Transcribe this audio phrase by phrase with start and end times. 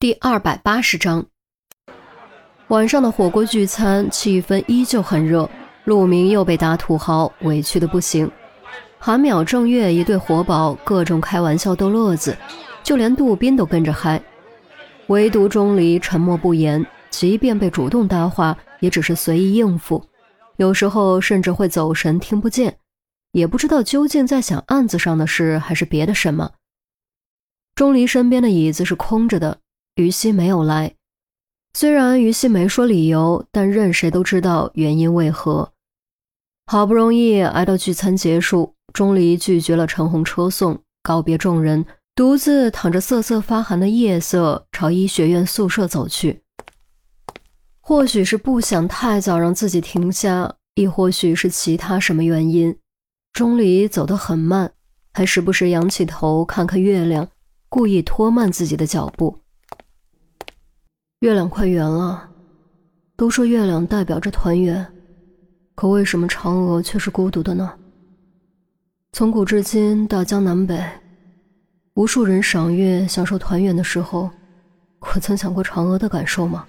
[0.00, 1.26] 第二百八十章，
[2.68, 5.50] 晚上的火锅聚餐气氛依旧很热。
[5.86, 8.30] 陆明又被打土豪，委屈的不行。
[9.00, 12.36] 韩淼、郑月一对活宝，各种开玩笑逗乐子，
[12.84, 14.22] 就连杜宾都跟着嗨。
[15.08, 20.00] 唯独钟离沉默不言，即便被主动搭话，也只是随意应付，
[20.58, 22.78] 有时候甚至会走神听不见，
[23.32, 26.52] 也不知道究竟在想案子上的事，还是别的什么。
[27.74, 29.58] 钟离身边的椅子是空着的。
[29.98, 30.94] 于西没有来，
[31.74, 35.72] 虽然于西没说理由，但任谁都知道原因为何。
[36.66, 41.84] 好不容易挨到聚餐结束，钟离拒绝了陈红车送，告别众人，
[42.14, 46.42] 独自淌着瑟瑟发寒的夜色，朝医学院宿舍走去。
[47.80, 52.78] 或许是不想太早让自己停下，亦或许是其他什么原因，
[53.32, 54.74] 钟离走得很慢，
[55.12, 57.28] 还时不时仰起头看看月亮，
[57.68, 59.40] 故意拖慢自己的脚步。
[61.20, 62.30] 月亮快圆了，
[63.16, 64.86] 都说月亮代表着团圆，
[65.74, 67.74] 可为什么嫦娥却是孤独的呢？
[69.10, 70.80] 从古至今，大江南北，
[71.94, 74.30] 无数人赏月享受团圆的时候，
[75.00, 76.64] 可曾想过嫦娥的感受吗？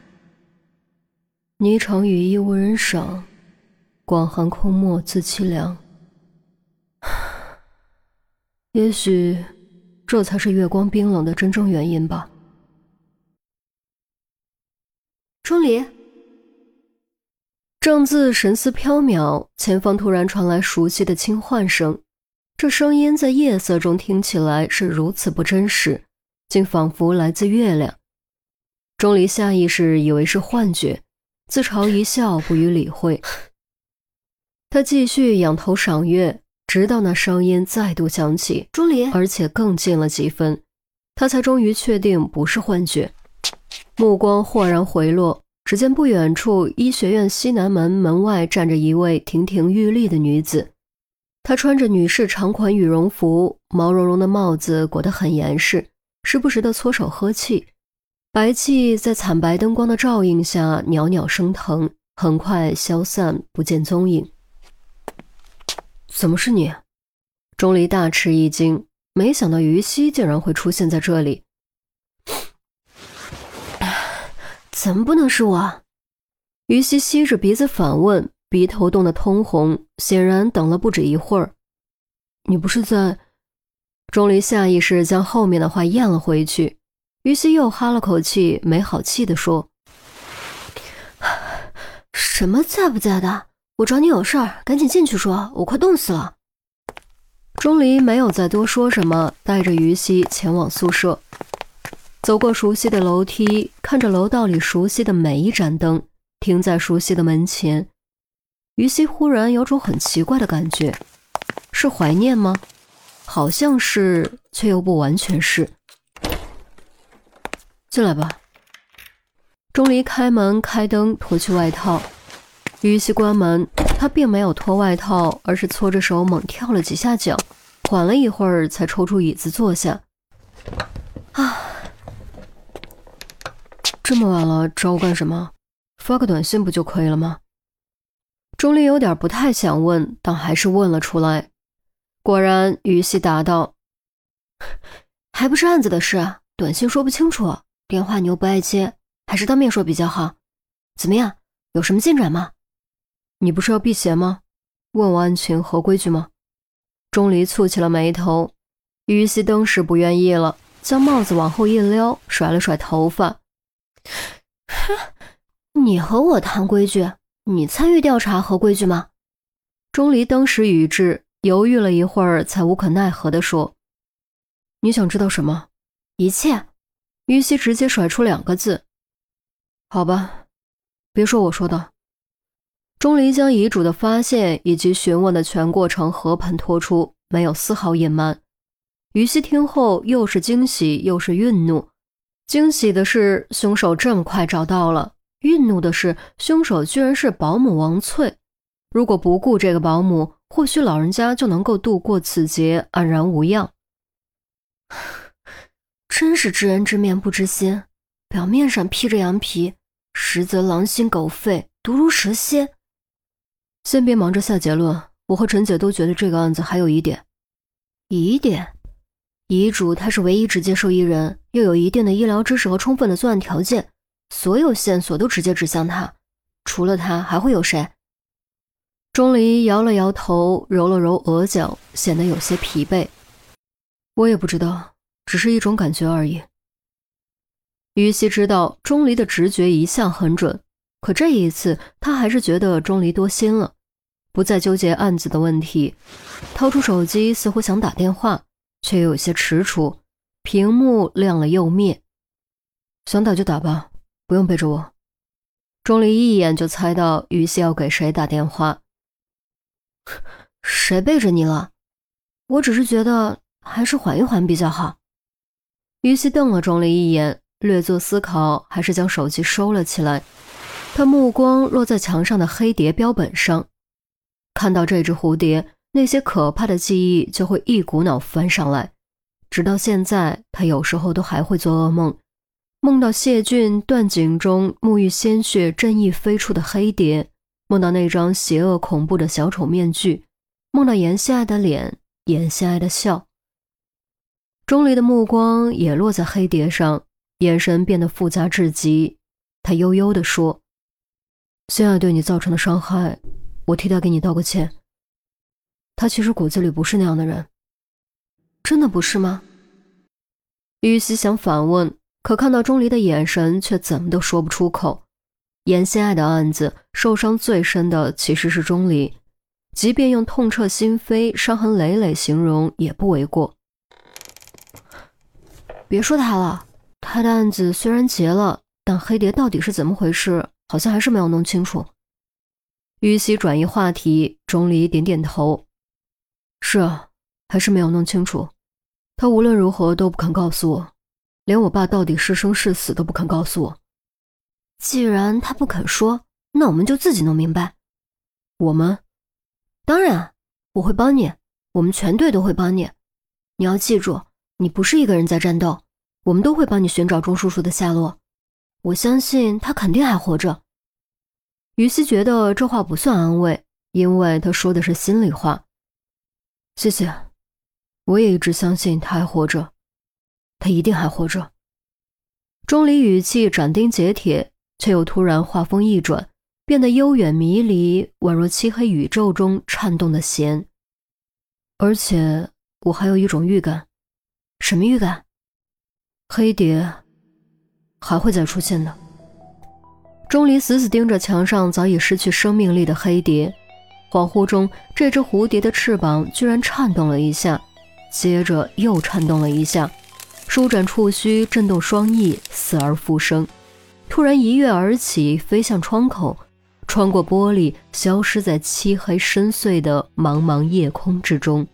[1.60, 3.23] 霓裳羽衣无人赏，
[4.04, 5.78] 广寒空漠自凄凉。
[8.73, 9.45] 也许，
[10.08, 12.28] 这才是月光冰冷的真正原因吧。
[15.50, 15.83] 钟离
[17.80, 22.00] 正自神思飘渺，前方突然传来熟悉的轻唤声。
[22.55, 26.03] 这声音在夜色中听起来是如此不真实，
[26.50, 27.95] 竟仿佛来自月亮。
[29.00, 31.02] 钟离下意识以为是幻觉，
[31.47, 33.20] 自嘲一笑，不予理会。
[34.70, 40.61] 他继续仰头赏月，直到那声音再度响起，钟离，而且更近了几分，
[41.16, 43.16] 他才终于确定不是幻觉。
[43.98, 50.71] 目光豁然回落，只见不远处医学院西南门门外站着一位亭亭玉立的女子。
[51.44, 55.88] 她穿着女士长款羽绒服，毛茸茸的帽子裹得很严实，
[56.23, 57.67] 时不时的搓手呵气，
[58.32, 64.30] 白气在惨白灯光的照映下袅袅升腾，很快消散不见踪影。
[66.08, 66.73] 怎么是你？
[67.58, 71.44] 钟离大吃一惊，没想到于西竟然会出现在这里。
[74.82, 75.82] 怎么不能是我？
[76.67, 81.52] 于西吸着鼻子反问，鼻头冻得通红，显然等了不止一会儿。
[82.45, 83.20] 你不是在？
[84.08, 86.78] 钟离下意识将后面的话咽了回去。
[87.23, 89.68] 于西又哈了口气，没好气地说
[92.16, 93.48] ：“什么在不在的？
[93.80, 96.36] 我找你有事儿，赶紧进去说，我快冻死了。”
[97.60, 101.20] 钟离没有再多说什么，带着于西前往宿舍。
[102.22, 106.04] 走过熟悉的楼梯，看着楼道里熟悉的每一盏灯，
[106.42, 107.88] 停在熟悉的门前，
[108.76, 110.94] 于西忽然有种很奇怪的感觉，
[111.72, 112.56] 是怀念吗？
[113.26, 115.70] 好像是，却又不完全是。
[117.90, 118.30] 进来吧。
[119.72, 122.02] 钟离开门开灯，脱去外套。
[122.82, 123.66] 于西关门，
[123.98, 127.38] 他并没有脱外套，而是搓着手猛跳了几下脚，
[127.90, 130.01] 缓了一会儿，才抽出椅子坐下。
[134.09, 135.51] 这么晚了找我干什么？
[136.00, 137.42] 发个短信不就可以了吗？
[138.57, 141.51] 钟离有点不太想问，但还是问了出来。
[142.24, 143.75] 果然，于西答道
[145.31, 147.56] ：“还不是案子的事，短信说不清楚，
[147.88, 148.95] 电话你又不爱接，
[149.27, 150.33] 还是当面说比较好。
[150.95, 151.33] 怎么样？
[151.74, 152.53] 有什么进展吗？
[153.38, 154.39] 你不是要避嫌吗？
[154.94, 156.30] 问我案情合规矩吗？”
[157.12, 158.56] 钟离蹙起了眉头。
[159.06, 163.39] 于西登时不愿意了，将帽子往后一撩，甩了甩头发。
[164.68, 164.95] 哼，
[165.86, 167.12] 你和我谈规矩，
[167.45, 169.10] 你参与调查合规矩吗？
[169.92, 173.75] 钟离当时语滞，犹豫了一会儿，才无可奈何地说
[174.81, 175.69] ：“你想知道什么？
[176.18, 176.68] 一切。”
[177.25, 178.85] 于西直接甩出两个字
[179.89, 180.47] ：“好吧，
[181.13, 181.91] 别说我说的。”
[182.97, 188.41] 钟离将遗嘱的发现以及询问的全过程和盘托出，没有丝毫隐瞒。
[189.13, 191.88] 于西听后，又是惊喜又是愠怒。
[192.50, 198.38] 惊喜的是，凶手这么快找到了；愠怒的是，凶手居然是保姆王翠。
[198.90, 203.72] 如果不顾这个保姆，或许老人家就能够度过此劫，安然无恙。
[206.10, 207.84] 真是知人知面不知心，
[208.28, 209.75] 表面上披着羊皮，
[210.16, 212.74] 实则狼心狗肺，毒如蛇蝎。
[213.84, 217.24] 先别忙着下结论，我和陈姐都觉得这个案子还有疑点。
[218.07, 218.74] 疑点？
[219.50, 223.90] 遗嘱他是唯一直接受益人，又有一定的医疗知识和充分的作案条件，
[224.30, 226.13] 所有线索都直接指向他。
[226.66, 227.90] 除了他，还会有谁？
[229.12, 233.07] 钟离摇了摇头，揉了揉额角，显得有些疲惫。
[234.13, 234.94] 我也不知道，
[235.25, 236.44] 只是一种感觉而已。
[237.96, 240.60] 于西知道钟离的直觉一向很准，
[241.01, 243.74] 可这一次他还是觉得钟离多心了，
[244.31, 245.96] 不再纠结案子的问题，
[246.54, 248.44] 掏出手机，似乎想打电话，
[248.81, 249.99] 却有些踟蹰，
[250.43, 252.01] 屏幕亮了又灭。
[253.05, 253.91] 想打就打吧，
[254.27, 254.93] 不用背着我。
[255.83, 258.81] 钟离一眼就猜到于西要给谁打电话。
[260.61, 261.71] 谁背着你了？
[262.47, 264.97] 我只是觉得还是缓一缓比较好。
[266.01, 270.23] 于西瞪了钟离一眼，略作思考，还是将手机收了起来。
[270.93, 273.67] 他目光落在墙上的黑蝶标本上，
[274.53, 278.91] 看到这只蝴蝶，那些可怕的记忆就会一股脑翻上来。
[279.50, 282.15] 直到现在，他有时候都还会做噩梦，
[282.81, 287.30] 梦到谢俊断井中沐浴鲜血、正义飞出的黑蝶。
[287.68, 290.24] 梦到那张邪恶恐怖的小丑面具，
[290.71, 293.27] 梦到严希爱的脸，严希爱的笑。
[294.65, 297.03] 钟离的目光也落在黑蝶上，
[297.39, 299.18] 眼神变得复杂至极。
[299.62, 300.62] 他悠悠地说
[301.74, 303.19] ：“心爱对你造成的伤害，
[303.65, 304.71] 我替他给你道个歉。
[306.00, 307.46] 他其实骨子里不是那样的人，
[308.63, 309.42] 真的不是吗？”
[310.80, 311.94] 玉溪想反问，
[312.24, 315.04] 可看到钟离的眼神，却怎么都说不出口。
[315.66, 319.13] 严心爱的案子受伤最深的其实是钟离，
[319.75, 323.54] 即便用痛彻心扉、伤痕累累形容也不为过。
[325.90, 326.66] 别说他了，
[327.01, 331.86] 他的案子虽然结了，但黑蝶到底是怎么回事，好像还是没有弄清楚。
[333.01, 335.66] 于西转移话题，钟离点点头
[336.61, 337.09] ：“是啊，
[337.47, 338.50] 还是没有弄清楚。
[339.15, 340.94] 他无论如何都不肯告诉我，
[341.45, 343.79] 连我爸到底是生是死都不肯告诉我。”
[344.79, 347.75] 既然他不肯说，那我们就自己弄明白。
[348.57, 349.00] 我们，
[349.85, 350.33] 当然，
[350.73, 351.33] 我会帮你，
[351.73, 352.89] 我们全队都会帮你。
[353.57, 354.21] 你要记住，
[354.57, 355.83] 你不是一个人在战斗，
[356.23, 358.19] 我们都会帮你寻找钟叔叔的下落。
[358.83, 360.62] 我相信他肯定还活着。
[361.75, 365.65] 于西觉得这话不算安慰，因为他说的是心里话。
[366.79, 367.13] 谢谢，
[368.05, 369.73] 我也一直相信他还活着，
[370.59, 371.51] 他一定还活着。
[372.65, 374.53] 钟离语气斩钉截铁。
[374.77, 376.29] 却又突然话锋一转，
[376.65, 380.65] 变得悠远迷离，宛若漆黑宇宙中颤动的弦。
[381.79, 382.49] 而且
[382.85, 383.87] 我还有一种预感，
[384.61, 385.25] 什么预感？
[386.29, 386.93] 黑蝶
[387.99, 388.97] 还会再出现的。
[390.29, 393.53] 钟离死死盯着墙上早已失去生命力的黑蝶，
[394.11, 397.61] 恍惚中，这只蝴蝶的翅膀居然颤动了一下，
[398.11, 399.89] 接着又颤动了一下，
[400.47, 403.47] 舒展触须，震动双翼，死而复生。
[404.09, 406.35] 突然一跃而起，飞向窗口，
[406.88, 411.67] 穿过玻璃，消失在漆黑深邃的茫茫夜空之中。